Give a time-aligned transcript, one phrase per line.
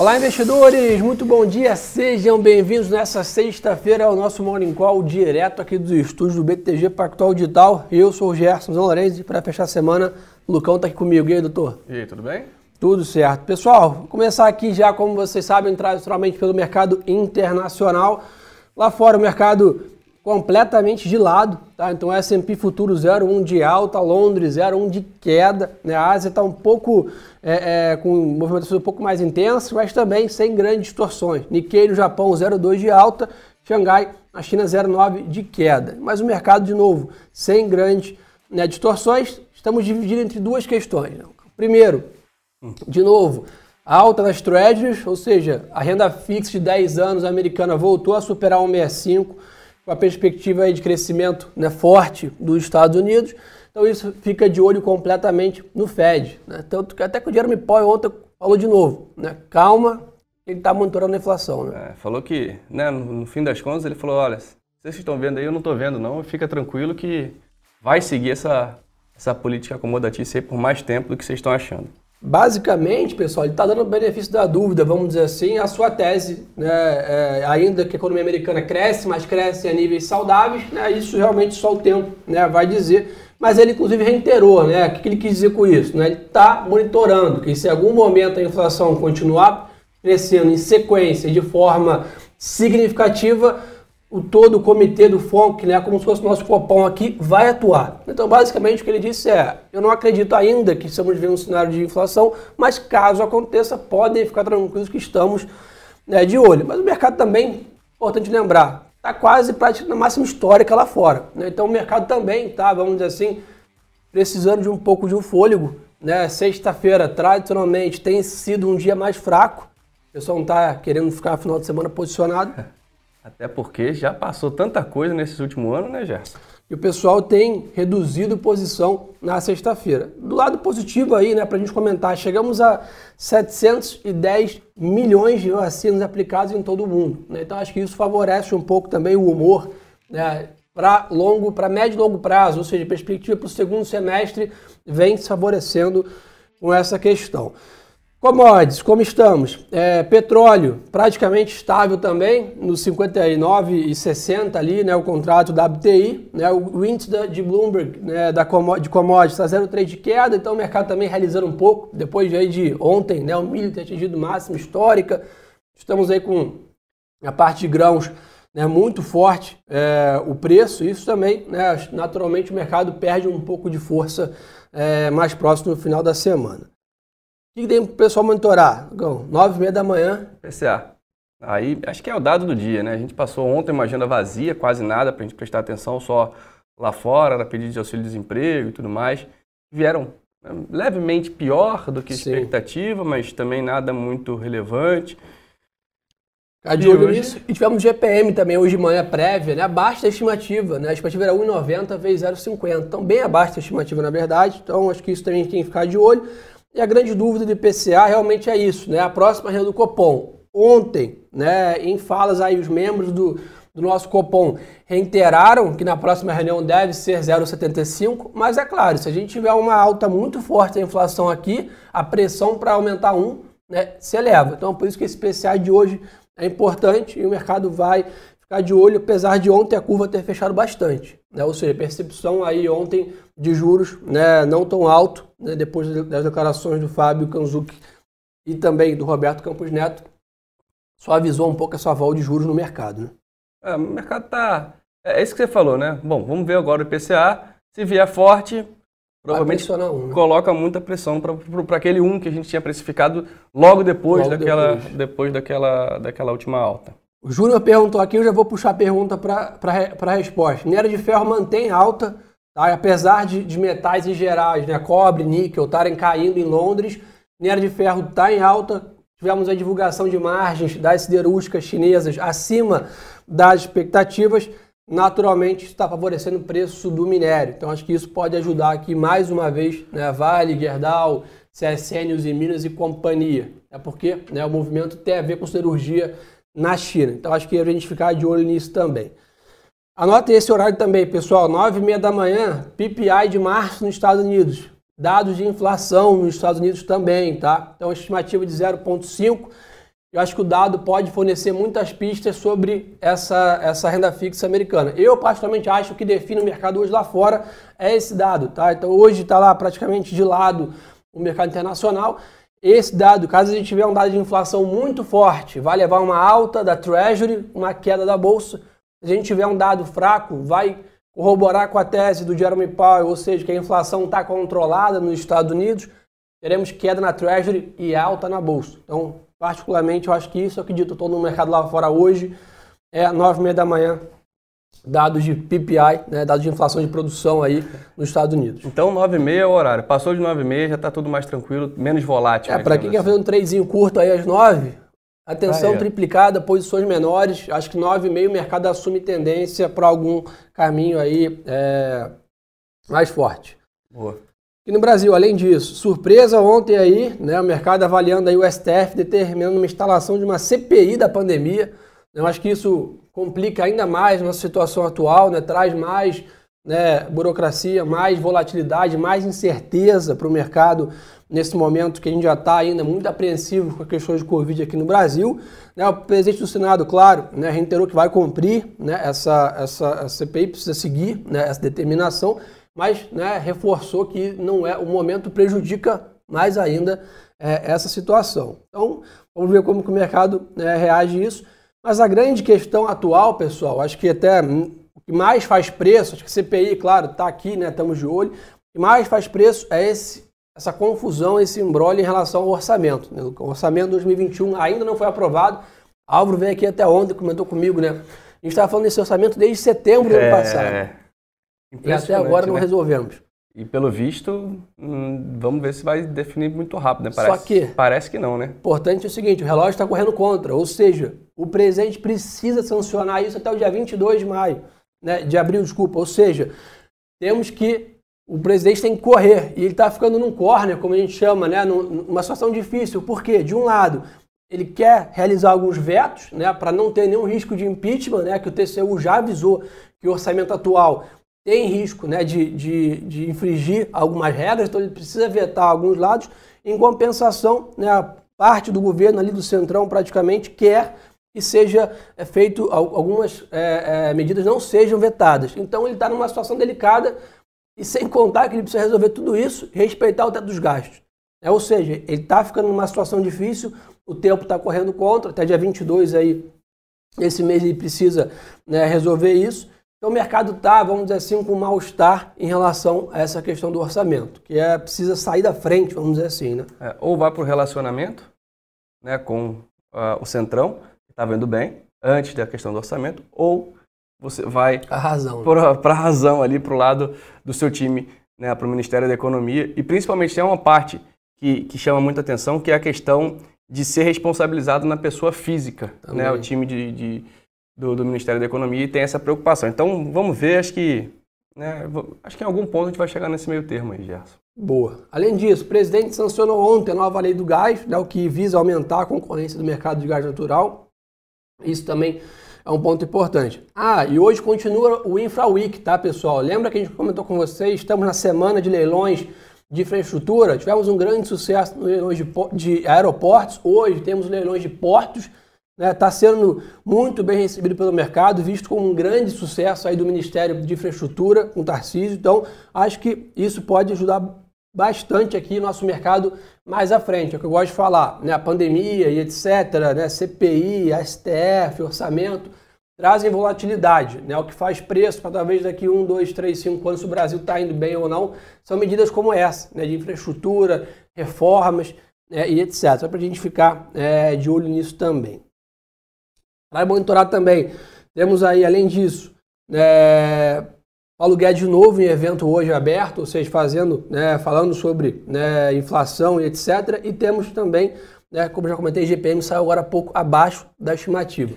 [0.00, 1.02] Olá, investidores!
[1.02, 1.76] Muito bom dia!
[1.76, 7.34] Sejam bem-vindos nessa sexta-feira ao nosso Morning Call direto aqui dos estúdios do BTG Pactual
[7.34, 7.84] Digital.
[7.92, 10.14] Eu sou o Gerson Lourenço e para fechar a semana,
[10.46, 11.28] o Lucão está aqui comigo.
[11.28, 11.80] E aí, doutor?
[11.86, 12.44] E aí, tudo bem?
[12.80, 13.42] Tudo certo.
[13.42, 18.24] Pessoal, vou começar aqui já, como vocês sabem, tradicionalmente pelo mercado internacional.
[18.74, 19.82] Lá fora o mercado
[20.22, 21.90] completamente de lado, tá?
[21.92, 25.94] Então S&P futuro 0,1 de alta, Londres 0,1 de queda, né?
[25.94, 27.10] A Ásia está um pouco
[27.42, 31.44] é, é, com movimentações um pouco mais intensas, mas também sem grandes distorções.
[31.50, 33.28] Nikkei no Japão 0,2 de alta,
[33.64, 35.96] Xangai na China 0,9 de queda.
[36.00, 38.16] Mas o mercado de novo sem grandes
[38.50, 41.16] né, distorções, estamos dividindo entre duas questões.
[41.16, 41.24] Né?
[41.56, 42.04] Primeiro,
[42.86, 43.46] de novo,
[43.84, 48.58] alta nas treasuries, ou seja, a renda fixa de 10 anos americana voltou a superar
[48.58, 49.26] 1,65
[49.84, 53.34] com a perspectiva de crescimento né, forte dos Estados Unidos.
[53.70, 56.40] Então isso fica de olho completamente no Fed.
[56.46, 56.64] Né?
[56.68, 59.36] Tanto que até que o Jeremy Powell ontem falou de novo, né?
[59.48, 60.02] calma,
[60.46, 61.64] ele está monitorando a inflação.
[61.64, 61.90] Né?
[61.90, 65.38] É, falou que, né, no, no, fim das contas, ele falou, olha, vocês estão vendo
[65.38, 67.32] aí, eu não estou vendo não, fica tranquilo que
[67.80, 68.78] vai seguir essa,
[69.14, 71.88] essa política acomodatícia por mais tempo do que vocês estão achando.
[72.22, 76.46] Basicamente, pessoal, ele está dando o benefício da dúvida, vamos dizer assim, a sua tese,
[76.54, 81.16] né, é, ainda que a economia americana cresce, mas cresce a níveis saudáveis, né, isso
[81.16, 83.16] realmente só o tempo né, vai dizer.
[83.38, 85.96] Mas ele, inclusive, reiterou, né, o que ele quis dizer com isso?
[85.96, 89.70] Né, ele está monitorando que se em algum momento a inflação continuar
[90.02, 92.04] crescendo em sequência de forma
[92.36, 93.60] significativa,
[94.10, 97.48] o todo o comitê do FONC, né, como se fosse o nosso copão aqui, vai
[97.48, 98.02] atuar.
[98.08, 101.36] Então, basicamente, o que ele disse é: eu não acredito ainda que estamos vivendo um
[101.36, 105.46] cenário de inflação, mas caso aconteça, podem ficar tranquilos que estamos
[106.04, 106.66] né, de olho.
[106.66, 111.26] Mas o mercado também, importante lembrar, está quase praticamente na máxima histórica lá fora.
[111.32, 111.46] Né?
[111.46, 113.40] Então, o mercado também está, vamos dizer assim,
[114.10, 115.76] precisando de um pouco de um fôlego.
[116.00, 116.28] Né?
[116.28, 119.68] Sexta-feira, tradicionalmente, tem sido um dia mais fraco.
[120.08, 122.52] O pessoal não está querendo ficar final de semana posicionado.
[123.22, 126.38] Até porque já passou tanta coisa nesses últimos anos, né, Gerson?
[126.70, 130.10] E o pessoal tem reduzido posição na sexta-feira.
[130.16, 132.80] Do lado positivo aí, né, para a gente comentar, chegamos a
[133.16, 137.26] 710 milhões de vacinas aplicadas em todo o mundo.
[137.28, 137.42] Né?
[137.42, 139.70] Então acho que isso favorece um pouco também o humor
[140.08, 144.52] né, para longo, para médio e longo prazo, ou seja, perspectiva para o segundo semestre
[144.86, 146.06] vem se favorecendo
[146.60, 147.52] com essa questão.
[148.20, 149.66] Commodities, como estamos?
[149.72, 156.84] É, petróleo, praticamente estável também, nos 59,60 ali, né, o contrato da WTI, né, o
[156.84, 158.46] índice de Bloomberg né, da,
[158.78, 162.36] de commodities está 0,3 de queda, então o mercado também realizando um pouco, depois de,
[162.36, 165.22] aí de ontem, né, o milho ter atingido máxima histórica,
[165.74, 166.58] estamos aí com
[167.24, 168.10] a parte de grãos
[168.54, 173.70] né, muito forte é, o preço, isso também, né, naturalmente o mercado perde um pouco
[173.70, 174.36] de força
[174.74, 176.68] é, mais próximo no final da semana.
[177.56, 178.88] O que tem para o pessoal monitorar?
[179.28, 180.26] Nove e meia da manhã.
[180.40, 180.92] PCA.
[181.42, 182.92] Aí, acho que é o dado do dia, né?
[182.92, 186.32] A gente passou ontem uma agenda vazia, quase nada para a gente prestar atenção, só
[186.78, 189.26] lá fora, era pedido de auxílio-desemprego e tudo mais.
[189.72, 190.12] Vieram
[190.42, 193.08] né, levemente pior do que expectativa, Sim.
[193.08, 195.18] mas também nada muito relevante.
[196.62, 197.40] Ficar de olho nisso.
[197.48, 199.62] E tivemos GPM também hoje de manhã prévia, né?
[199.62, 200.90] Abaixo da estimativa, né?
[200.90, 202.86] A estimativa era 1,90 vezes 0,50.
[202.86, 204.60] Então, bem abaixo da estimativa, na verdade.
[204.62, 206.28] Então, acho que isso também tem que ficar de olho.
[206.72, 209.00] E a grande dúvida do IPCA realmente é isso, né?
[209.00, 210.40] A próxima reunião do Copom.
[210.52, 213.40] Ontem, né, em falas aí, os membros do,
[213.74, 219.08] do nosso Copom reiteraram que na próxima reunião deve ser 0,75, mas é claro, se
[219.08, 223.42] a gente tiver uma alta muito forte da inflação aqui, a pressão para aumentar um
[223.68, 224.54] né, se eleva.
[224.56, 226.00] Então, por isso que esse IPCA de hoje
[226.36, 228.06] é importante e o mercado vai
[228.50, 231.20] ficar de olho, apesar de ontem a curva ter fechado bastante.
[231.32, 231.44] Né?
[231.44, 236.80] Ou seja, percepção aí ontem de juros né, não tão alto, né, depois das declarações
[236.80, 237.78] do Fábio Kanzuki
[238.44, 240.02] e também do Roberto Campos Neto,
[240.98, 243.02] só avisou um pouco essa volta de juros no mercado.
[243.02, 243.10] Né?
[243.62, 244.74] É, o mercado tá.
[245.04, 245.98] É isso que você falou, né?
[246.02, 247.54] Bom, vamos ver agora o IPCA.
[247.72, 248.66] Se vier forte,
[249.22, 250.12] provavelmente um, né?
[250.12, 254.74] coloca muita pressão para aquele 1 que a gente tinha precificado logo depois logo daquela
[254.74, 254.94] depois.
[254.96, 256.92] depois daquela, daquela última alta.
[257.22, 259.58] O Júnior perguntou aqui, eu já vou puxar a pergunta para
[260.00, 260.66] a resposta.
[260.66, 262.16] Minério de ferro mantém alta,
[262.54, 262.72] tá?
[262.72, 264.78] apesar de, de metais em gerais, né?
[264.78, 266.98] cobre, níquel, estarem caindo em Londres,
[267.38, 268.94] minério de ferro está em alta.
[269.18, 272.88] Tivemos a divulgação de margens das siderúrgicas chinesas acima
[273.28, 274.48] das expectativas.
[274.90, 277.52] Naturalmente, está favorecendo o preço do minério.
[277.54, 280.10] Então, acho que isso pode ajudar aqui mais uma vez, né?
[280.10, 283.52] Vale, Gerdau, CSN, e Minas e companhia.
[283.70, 286.16] É porque né, o movimento tem a ver com siderurgia
[286.54, 287.12] na China.
[287.12, 289.12] Então acho que a gente ficar de olho nisso também.
[289.96, 294.24] Anote esse horário também, pessoal, 9 e meia da manhã, PPI de março nos Estados
[294.24, 294.70] Unidos.
[294.96, 297.74] Dados de inflação nos Estados Unidos também, tá?
[297.76, 299.50] Então, estimativa de 0,5.
[300.12, 304.94] eu acho que o dado pode fornecer muitas pistas sobre essa, essa renda fixa americana.
[304.96, 307.44] Eu, particularmente, acho que define o mercado hoje lá fora
[307.78, 308.48] é esse dado.
[308.48, 308.72] Tá?
[308.72, 310.72] Então, hoje está lá praticamente de lado
[311.12, 312.18] o mercado internacional.
[312.62, 316.18] Esse dado, caso a gente tiver um dado de inflação muito forte, vai levar uma
[316.18, 318.58] alta da Treasury, uma queda da Bolsa.
[319.02, 320.78] Se a gente tiver um dado fraco, vai
[321.12, 325.18] corroborar com a tese do Jeremy Powell, ou seja, que a inflação está controlada nos
[325.18, 325.88] Estados Unidos,
[326.40, 328.78] teremos queda na Treasury e alta na Bolsa.
[328.84, 331.88] Então, Particularmente, eu acho que isso é o que dito todo no mercado lá fora
[331.88, 332.36] hoje.
[332.92, 333.98] É nove e meia da manhã,
[334.84, 337.64] dados de PPI, né, dados de inflação de produção aí
[337.96, 338.64] nos Estados Unidos.
[338.64, 339.84] Então, nove e meia é o horário.
[339.84, 342.52] Passou de nove e meia, já está tudo mais tranquilo, menos volátil.
[342.52, 342.96] É, né, para quem assim.
[342.96, 344.74] quer fazer um tradezinho curto aí às nove,
[345.26, 345.78] atenção ah, é.
[345.78, 347.46] triplicada, posições menores.
[347.50, 350.24] Acho que nove e meia o mercado assume tendência para algum
[350.54, 352.10] caminho aí é,
[352.88, 353.56] mais forte.
[353.92, 354.18] Boa.
[354.66, 358.94] E no Brasil, além disso, surpresa ontem aí, né, o mercado avaliando aí o STF
[358.94, 361.72] determinando uma instalação de uma CPI da pandemia.
[362.14, 366.24] Eu acho que isso complica ainda mais a nossa situação atual, né, traz mais
[366.64, 370.90] né, burocracia, mais volatilidade, mais incerteza para o mercado
[371.28, 374.62] nesse momento que a gente já está ainda muito apreensivo com as questões de Covid
[374.62, 375.40] aqui no Brasil.
[375.74, 380.48] Né, o presidente do Senado, claro, né, reiterou que vai cumprir né, essa, essa CPI,
[380.48, 382.40] precisa seguir né, essa determinação
[382.74, 387.02] mas né, reforçou que não é o momento prejudica mais ainda
[387.38, 388.58] é, essa situação.
[388.68, 389.02] Então,
[389.34, 391.44] vamos ver como que o mercado né, reage a isso.
[391.82, 396.24] Mas a grande questão atual, pessoal, acho que até o que mais faz preço, acho
[396.24, 399.88] que CPI, claro, está aqui, né, estamos de olho, o que mais faz preço é
[399.88, 403.12] esse, essa confusão, esse embrolho em relação ao orçamento.
[403.14, 403.22] Né?
[403.22, 405.64] O orçamento 2021 ainda não foi aprovado.
[406.06, 407.88] Álvaro veio aqui até ontem, comentou comigo, né?
[407.88, 410.30] A gente estava falando desse orçamento desde setembro do ano é...
[410.30, 411.00] passado.
[411.84, 412.60] E até agora não né?
[412.60, 413.22] resolvemos.
[413.54, 417.10] E pelo visto, hum, vamos ver se vai definir muito rápido, né?
[417.14, 418.46] Parece, Só que, parece que não, né?
[418.46, 423.24] Importante é o seguinte, o relógio está correndo contra, ou seja, o presidente precisa sancionar
[423.24, 424.62] isso até o dia 22 de maio,
[425.02, 425.22] né?
[425.22, 425.98] De abril, desculpa.
[425.98, 426.52] Ou seja,
[427.20, 427.96] temos que
[428.28, 431.48] o presidente tem que correr e ele está ficando num corner, como a gente chama,
[431.48, 431.64] né?
[431.64, 433.02] Numa situação difícil.
[433.02, 433.42] Por quê?
[433.42, 434.04] De um lado,
[434.48, 436.52] ele quer realizar alguns vetos, né?
[436.52, 438.38] Para não ter nenhum risco de impeachment, né?
[438.38, 439.64] Que o TCU já avisou
[440.00, 441.06] que o orçamento atual
[441.50, 446.30] tem risco né, de, de, de infringir algumas regras, então ele precisa vetar alguns lados.
[446.64, 450.94] Em compensação, né, a parte do governo ali do Centrão praticamente quer
[451.34, 455.56] que seja é, feito algumas é, é, medidas não sejam vetadas.
[455.56, 457.18] Então ele está numa situação delicada
[457.76, 461.02] e sem contar que ele precisa resolver tudo isso respeitar o teto dos gastos.
[461.42, 463.72] É, ou seja, ele está ficando numa situação difícil,
[464.06, 466.48] o tempo está correndo contra, até dia 22 aí,
[467.18, 468.30] esse mês ele precisa
[468.64, 469.68] né, resolver isso.
[470.00, 473.78] Então o mercado está, vamos dizer assim, com mal-estar em relação a essa questão do
[473.78, 476.54] orçamento, que é precisa sair da frente, vamos dizer assim.
[476.54, 476.66] Né?
[476.80, 478.24] É, ou vai para o relacionamento
[479.04, 479.56] né, com
[479.92, 483.74] uh, o Centrão, que está vendo bem, antes da questão do orçamento, ou
[484.18, 487.14] você vai a razão para a razão ali, para o lado
[487.44, 488.08] do seu time,
[488.38, 489.70] né, para o Ministério da Economia.
[489.76, 490.98] E principalmente tem uma parte
[491.38, 493.36] que, que chama muita atenção, que é a questão
[493.68, 495.92] de ser responsabilizado na pessoa física.
[496.08, 497.24] Né, o time de, de
[497.80, 499.68] do, do, Ministério da Economia e tem essa preocupação.
[499.68, 501.08] Então, vamos ver, acho que,
[501.56, 501.88] né,
[502.22, 504.36] acho que em algum ponto a gente vai chegar nesse meio termo aí, Gerson.
[504.54, 505.08] Boa.
[505.10, 508.58] Além disso, o presidente sancionou ontem a nova lei do gás, né, o que visa
[508.58, 510.88] aumentar a concorrência do mercado de gás natural.
[511.64, 512.20] Isso também
[512.64, 513.64] é um ponto importante.
[513.74, 516.40] Ah, e hoje continua o Infra Week, tá, pessoal?
[516.40, 519.26] Lembra que a gente comentou com vocês, estamos na semana de leilões
[519.70, 524.68] de infraestrutura, tivemos um grande sucesso no leilões de, de aeroportos, hoje temos leilões de
[524.68, 525.30] portos,
[525.80, 530.04] está né, sendo muito bem recebido pelo mercado, visto como um grande sucesso aí do
[530.04, 532.16] Ministério de Infraestrutura com Tarcísio.
[532.16, 532.44] Então,
[532.74, 534.22] acho que isso pode ajudar
[534.74, 536.34] bastante aqui nosso mercado
[536.66, 537.34] mais à frente.
[537.34, 538.32] É o que eu gosto de falar, né?
[538.32, 540.08] A pandemia e etc, né?
[540.08, 542.50] CPI, STF, orçamento,
[542.98, 544.36] trazem volatilidade, né?
[544.36, 547.38] O que faz preço para talvez daqui um, dois, três, cinco anos se o Brasil
[547.38, 549.86] está indo bem ou não, são medidas como essa, né?
[549.86, 551.94] De infraestrutura, reformas
[552.30, 552.48] né?
[552.50, 552.98] e etc.
[553.00, 555.42] Só para a gente ficar é, de olho nisso também.
[556.72, 557.72] Vai monitorar também.
[558.14, 559.34] Temos aí, além disso,
[559.72, 560.64] é,
[561.18, 565.72] Paulo Guedes de novo em evento hoje aberto, ou seja, fazendo, né, falando sobre né,
[565.74, 567.00] inflação e etc.
[567.04, 567.94] E temos também,
[568.30, 571.54] né, como já comentei, GPM saiu agora pouco abaixo da estimativa.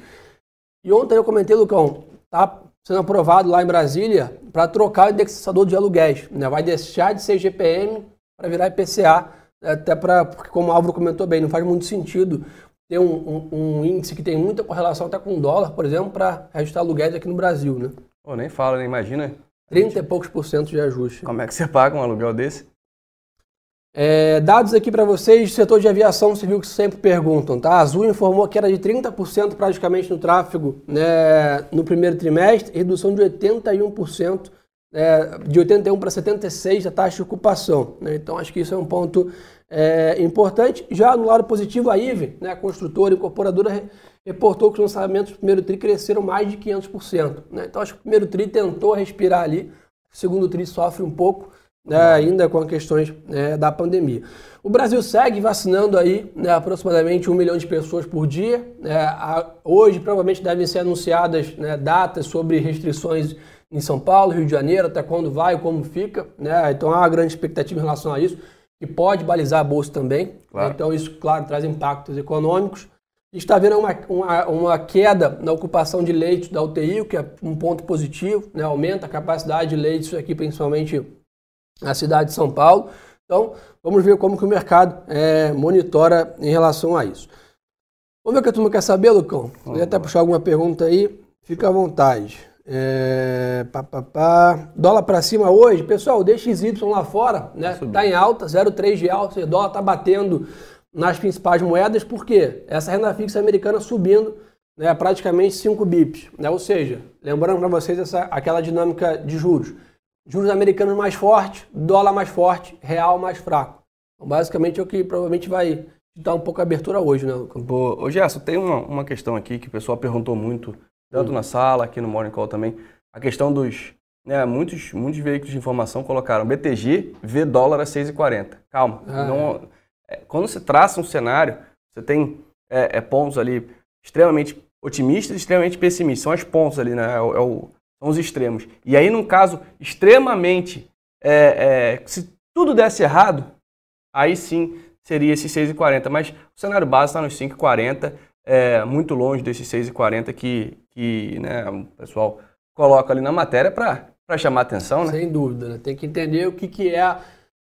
[0.84, 5.66] E ontem eu comentei, Lucão, tá sendo aprovado lá em Brasília para trocar o indexador
[5.66, 6.28] de aluguéis.
[6.30, 6.50] Né?
[6.50, 8.06] Vai deixar de ser GPM
[8.38, 9.30] para virar IPCA,
[9.64, 12.46] até para, porque como o Álvaro comentou bem, não faz muito sentido
[12.94, 16.12] ter um, um, um, índice que tem muita correlação até com o dólar, por exemplo,
[16.12, 17.90] para ajustar aluguéis aqui no Brasil, né?
[18.22, 18.86] Pô, nem fala, né?
[18.86, 19.34] Imagina.
[19.68, 21.24] 30 e poucos por cento de ajuste.
[21.24, 22.68] Como é que você paga um aluguel desse?
[23.96, 27.72] É, dados aqui para vocês, setor de aviação civil que sempre perguntam, tá?
[27.72, 33.16] A Azul informou que era de 30% praticamente no tráfego né, no primeiro trimestre, redução
[33.16, 34.52] de 81%,
[34.94, 37.98] é, de 81 para 76 da taxa de ocupação.
[38.00, 38.16] Né?
[38.16, 39.32] Então acho que isso é um ponto
[39.74, 40.86] é, importante.
[40.92, 43.90] Já no lado positivo, a IVE, né, a construtora e incorporadora,
[44.24, 47.44] reportou que os lançamentos do primeiro TRI cresceram mais de 500%.
[47.52, 47.66] Né?
[47.68, 49.72] Então acho que o primeiro TRI tentou respirar ali,
[50.14, 51.50] o segundo TRI sofre um pouco,
[51.86, 54.22] né, ainda com as questões né, da pandemia.
[54.62, 58.66] O Brasil segue vacinando aí né, aproximadamente um milhão de pessoas por dia.
[58.80, 58.96] Né,
[59.64, 63.36] hoje provavelmente devem ser anunciadas né, datas sobre restrições
[63.72, 66.28] em São Paulo, Rio de Janeiro, até quando vai, como fica.
[66.38, 68.38] Né, então há uma grande expectativa em relação a isso,
[68.84, 70.34] que pode balizar a bolsa também.
[70.52, 70.74] Claro.
[70.74, 72.86] Então isso, claro, traz impactos econômicos.
[73.32, 77.06] A gente está vendo uma, uma, uma, queda na ocupação de leitos da UTI, o
[77.06, 81.02] que é um ponto positivo, né, aumenta a capacidade de leitos aqui, principalmente
[81.82, 82.90] na cidade de São Paulo.
[83.24, 87.30] Então, vamos ver como que o mercado é, monitora em relação a isso.
[88.24, 89.50] Vamos ver o que a turma quer saber, Lucão?
[89.64, 92.38] Se até puxar alguma pergunta aí, fica à vontade.
[92.66, 94.72] É, pá, pá, pá.
[94.76, 97.78] Dólar para cima hoje, pessoal, o DXY lá fora, né?
[97.92, 100.48] Tá em alta, 0,3 de alta, o dólar tá batendo
[100.94, 104.36] nas principais moedas, porque essa renda fixa americana subindo
[104.78, 106.50] né, praticamente 5 bips, né?
[106.50, 109.74] Ou seja, lembrando para vocês essa, aquela dinâmica de juros
[110.26, 113.84] juros americanos mais fortes, dólar mais forte, real mais fraco.
[114.16, 117.64] Então, basicamente é o que provavelmente vai dar um pouco a abertura hoje, né, Lucas?
[117.68, 120.76] Ô, Gerson, tem uma, uma questão aqui que o pessoal perguntou muito,
[121.14, 121.36] tanto hum.
[121.36, 122.78] na sala, aqui no Morning Call também,
[123.14, 123.94] a questão dos...
[124.26, 128.58] Né, muitos, muitos veículos de informação colocaram BTG, V dólar a 6,40.
[128.70, 129.04] Calma.
[129.06, 129.70] Ah, não,
[130.10, 130.16] é.
[130.28, 131.58] quando você traça um cenário,
[131.92, 132.42] você tem
[132.72, 133.70] é, é, pontos ali
[134.02, 136.24] extremamente otimistas e extremamente pessimistas.
[136.24, 137.16] São as pontos ali, né?
[137.16, 137.70] É, o, é o
[138.04, 138.68] são os extremos.
[138.86, 140.92] E aí, num caso extremamente,
[141.24, 143.46] é, é, se tudo desse errado,
[144.14, 146.10] aí sim seria esses 6,40.
[146.10, 148.14] Mas o cenário base está nos 5,40,
[148.46, 152.40] é, muito longe desses 6,40 que, que né, o pessoal
[152.74, 155.06] coloca ali na matéria para chamar atenção.
[155.06, 155.12] Né?
[155.12, 155.80] Sem dúvida, né?
[155.82, 157.18] tem que entender o que, que é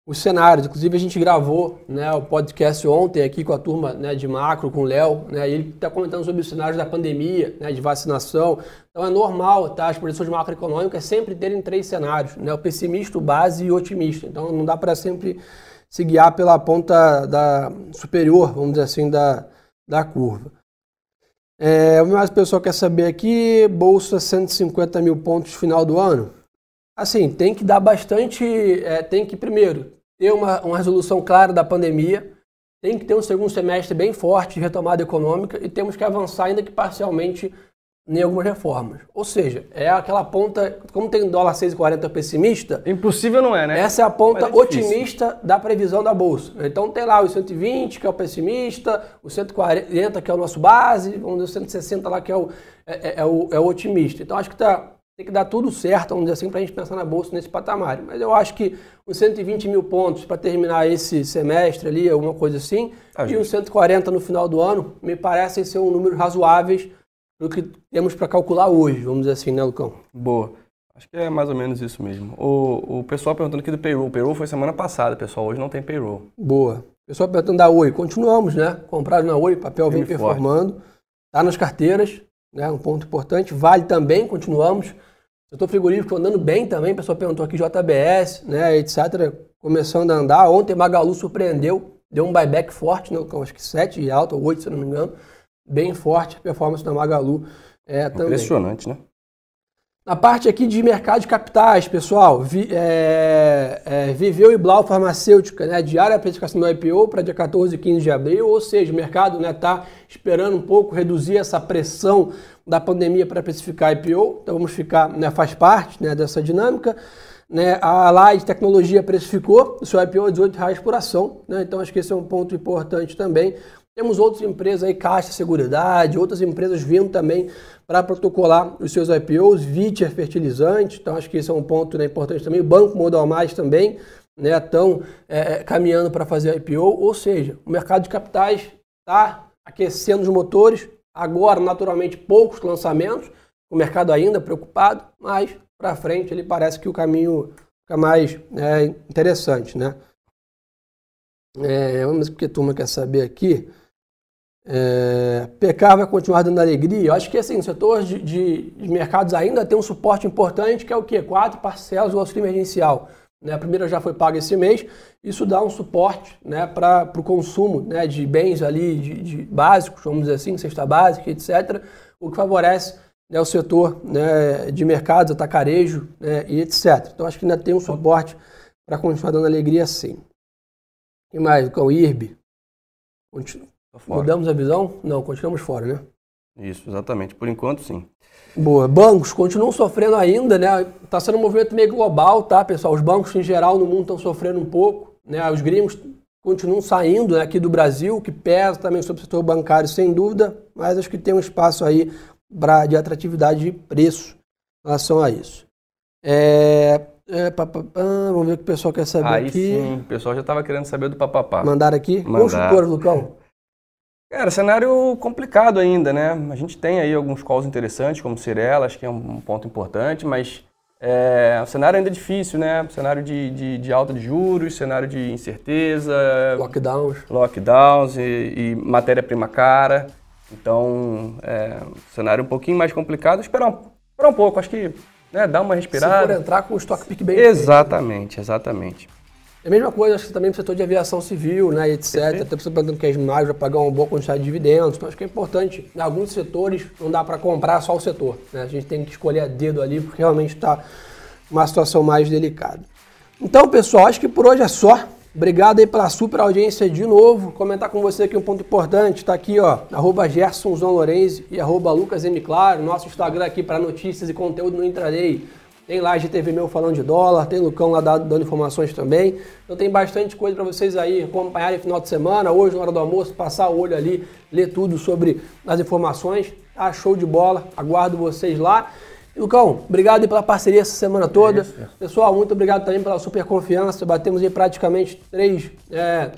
[0.06, 0.66] os cenários.
[0.66, 4.70] Inclusive, a gente gravou né, o podcast ontem aqui com a turma né, de macro,
[4.70, 8.58] com o Léo, né, ele está comentando sobre os cenários da pandemia, né, de vacinação.
[8.90, 13.20] Então, é normal tá, as projeções macroeconômicas sempre terem três cenários, né, o pessimista, o
[13.20, 14.26] base e o otimista.
[14.26, 15.38] Então, não dá para sempre
[15.88, 19.44] se guiar pela ponta da superior, vamos dizer assim, da,
[19.86, 20.50] da curva.
[21.62, 26.32] É, o mais pessoal quer saber aqui, bolsa 150 mil pontos final do ano.
[26.96, 28.42] Assim, tem que dar bastante,
[28.82, 32.32] é, tem que primeiro ter uma, uma resolução clara da pandemia,
[32.82, 36.46] tem que ter um segundo semestre bem forte de retomada econômica e temos que avançar,
[36.46, 37.52] ainda que parcialmente,
[38.08, 39.00] em algumas reformas.
[39.14, 42.82] Ou seja, é aquela ponta, como tem dólar 6,40 pessimista...
[42.84, 43.78] Impossível não é, né?
[43.78, 46.52] Essa é a ponta é otimista da previsão da Bolsa.
[46.66, 50.58] Então tem lá o 120, que é o pessimista, o 140, que é o nosso
[50.58, 52.48] base, vamos dizer, o 160 lá, que é o,
[52.86, 54.22] é, é, é o, é o otimista.
[54.22, 56.72] Então acho que está tem que dar tudo certo, vamos dizer assim, para a gente
[56.72, 58.00] pensar na bolsa nesse patamar.
[58.00, 62.56] Mas eu acho que uns 120 mil pontos para terminar esse semestre ali, alguma coisa
[62.56, 66.88] assim, ah, e uns 140 no final do ano, me parecem ser um número razoáveis
[67.40, 69.94] do que temos para calcular hoje, vamos dizer assim, né, Lucão?
[70.12, 70.52] Boa.
[70.94, 72.34] Acho que é mais ou menos isso mesmo.
[72.36, 74.08] O, o pessoal perguntando aqui do payroll.
[74.08, 75.46] O payroll foi semana passada, pessoal.
[75.46, 76.26] Hoje não tem payroll.
[76.36, 76.84] Boa.
[77.04, 77.90] O pessoal perguntando da Oi.
[77.90, 78.78] Continuamos, né?
[78.88, 80.82] Comprado na Oi, papel vem performando.
[81.28, 82.20] Está nas carteiras,
[82.52, 82.70] né?
[82.70, 83.54] Um ponto importante.
[83.54, 84.94] Vale também, continuamos.
[85.48, 89.34] Setor frigorífico andando bem também, o pessoal perguntou aqui JBS, né, etc.
[89.58, 90.48] Começando a andar.
[90.48, 94.62] Ontem Magalu surpreendeu, deu um buyback forte, né, acho que 7 de alta, ou 8,
[94.62, 95.12] se não me engano.
[95.70, 97.44] Bem forte a performance da Magalu
[97.86, 98.26] é, também.
[98.26, 98.98] Impressionante, né?
[100.04, 105.66] Na parte aqui de mercado de capitais, pessoal, vi, é, é, Viveu e Blau Farmacêutica,
[105.66, 108.96] né, diária precificação do IPO para dia 14 e 15 de abril, ou seja, o
[108.96, 112.32] mercado está né, tá esperando um pouco reduzir essa pressão
[112.66, 116.96] da pandemia para precificar IPO, então vamos ficar, né, faz parte né, dessa dinâmica.
[117.48, 121.78] Né, a Light Tecnologia precificou o seu IPO a 18 reais por ação, né, então
[121.78, 123.54] acho que esse é um ponto importante também.
[124.00, 127.50] Temos outras empresas aí, Caixa Seguridade, outras empresas vindo também
[127.86, 132.06] para protocolar os seus IPOs, Viter Fertilizante, então acho que esse é um ponto né,
[132.06, 132.62] importante também.
[132.62, 133.98] O Banco Modal Mais também
[134.34, 139.50] né, estão é, é, caminhando para fazer IPO, ou seja, o mercado de capitais está
[139.66, 143.30] aquecendo os motores, agora naturalmente poucos lançamentos,
[143.70, 147.52] o mercado ainda preocupado, mas para frente ele parece que o caminho
[147.82, 149.94] fica mais é, interessante, né?
[151.58, 153.68] É, vamos ver o que a turma quer saber aqui.
[154.66, 157.08] É, PK vai continuar dando alegria.
[157.08, 160.84] Eu acho que assim, o setor de, de, de, mercados ainda tem um suporte importante,
[160.84, 161.22] que é o quê?
[161.22, 163.08] Quatro parcelas do auxílio emergencial.
[163.42, 163.54] né?
[163.54, 164.84] a primeira já foi paga esse mês,
[165.24, 170.04] isso dá um suporte né, para o consumo né, de bens ali de, de básicos,
[170.04, 171.82] vamos dizer assim, cesta básica, etc.,
[172.20, 172.98] o que favorece
[173.30, 177.10] né, o setor né, de mercados, atacarejo né, e etc.
[177.14, 178.36] Então acho que ainda tem um suporte
[178.86, 180.18] para continuar dando alegria sim.
[181.32, 182.36] E mais, com o IRB?
[184.06, 184.94] Mudamos a visão?
[185.02, 186.00] Não, continuamos fora, né?
[186.58, 187.34] Isso, exatamente.
[187.34, 188.06] Por enquanto, sim.
[188.54, 188.86] Boa.
[188.86, 190.86] Bancos continuam sofrendo ainda, né?
[191.02, 192.94] Está sendo um movimento meio global, tá, pessoal?
[192.94, 195.48] Os bancos em geral no mundo estão sofrendo um pouco, né?
[195.50, 195.98] Os gringos
[196.42, 200.56] continuam saindo né, aqui do Brasil, que pesa também sobre o setor bancário, sem dúvida,
[200.74, 202.10] mas acho que tem um espaço aí
[202.58, 204.36] pra, de atratividade de preço
[204.84, 205.66] em relação a isso.
[206.24, 209.76] É, é, pá, pá, pá, vamos ver o que o pessoal quer saber Aí aqui.
[209.76, 211.62] sim, o pessoal já estava querendo saber do papapá.
[211.62, 212.18] Mandaram aqui.
[212.18, 212.40] Mandaram.
[212.42, 213.39] Construtora, Lucão.
[214.30, 216.38] Cara, cenário complicado ainda, né?
[216.52, 220.24] A gente tem aí alguns calls interessantes, como Cirela, acho que é um ponto importante,
[220.24, 220.64] mas
[221.00, 222.86] é, o cenário ainda é difícil, né?
[222.90, 226.14] Cenário de, de, de alta de juros, cenário de incerteza,
[226.56, 227.18] Lockdowns.
[227.28, 230.06] lockdowns e, e matéria-prima cara.
[230.52, 231.78] Então, é,
[232.14, 233.40] cenário um pouquinho mais complicado.
[233.40, 233.78] Esperar um,
[234.12, 234.92] esperar um pouco, acho que
[235.32, 236.34] né, dá uma Se for respirada.
[236.34, 237.36] entrar com o estoque pick bem.
[237.36, 239.08] Exatamente, exatamente.
[239.62, 242.12] É a mesma coisa, acho que também no setor de aviação civil, né, etc.
[242.12, 242.42] Perfeito.
[242.42, 244.96] Até você perguntando que as margens vai pagar uma boa quantidade de dividendos.
[244.96, 245.90] Então, acho que é importante.
[245.94, 248.38] Em alguns setores, não dá para comprar só o setor.
[248.54, 248.62] Né?
[248.62, 250.82] A gente tem que escolher a dedo ali, porque realmente está
[251.50, 252.80] uma situação mais delicada.
[253.38, 255.06] Então, pessoal, acho que por hoje é só.
[255.34, 257.52] Obrigado aí pela super audiência de novo.
[257.52, 259.18] Comentar com você aqui um ponto importante.
[259.18, 262.40] Está aqui, ó, arroba Gerson João Lourenço e arroba Lucas M.
[262.40, 262.82] Claro.
[262.82, 265.44] Nosso Instagram aqui para notícias e conteúdo no intraday.
[265.90, 269.40] Tem lá GTV meu falando de dólar, tem Lucão lá dando, informações também.
[269.64, 272.92] Então tem bastante coisa para vocês aí acompanharem no final de semana, hoje na hora
[272.92, 276.54] do almoço, passar o olho ali, ler tudo sobre as informações.
[276.76, 278.92] Tá show de bola, aguardo vocês lá.
[279.36, 281.62] Lucão, obrigado pela parceria essa semana toda.
[281.62, 281.74] Isso.
[281.98, 284.06] Pessoal, muito obrigado também pela super confiança.
[284.06, 286.30] Batemos aí praticamente 3 é,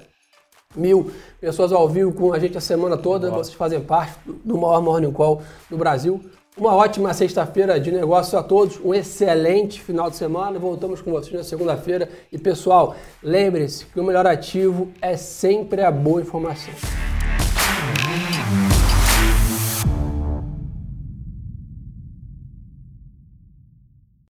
[0.74, 3.30] mil pessoas ao vivo com a gente a semana toda.
[3.30, 6.22] Vocês fazem parte do maior morning call do Brasil.
[6.54, 10.58] Uma ótima sexta-feira de negócio a todos, um excelente final de semana.
[10.58, 12.10] Voltamos com vocês na segunda-feira.
[12.30, 16.74] E pessoal, lembre-se que o melhor ativo é sempre a boa informação.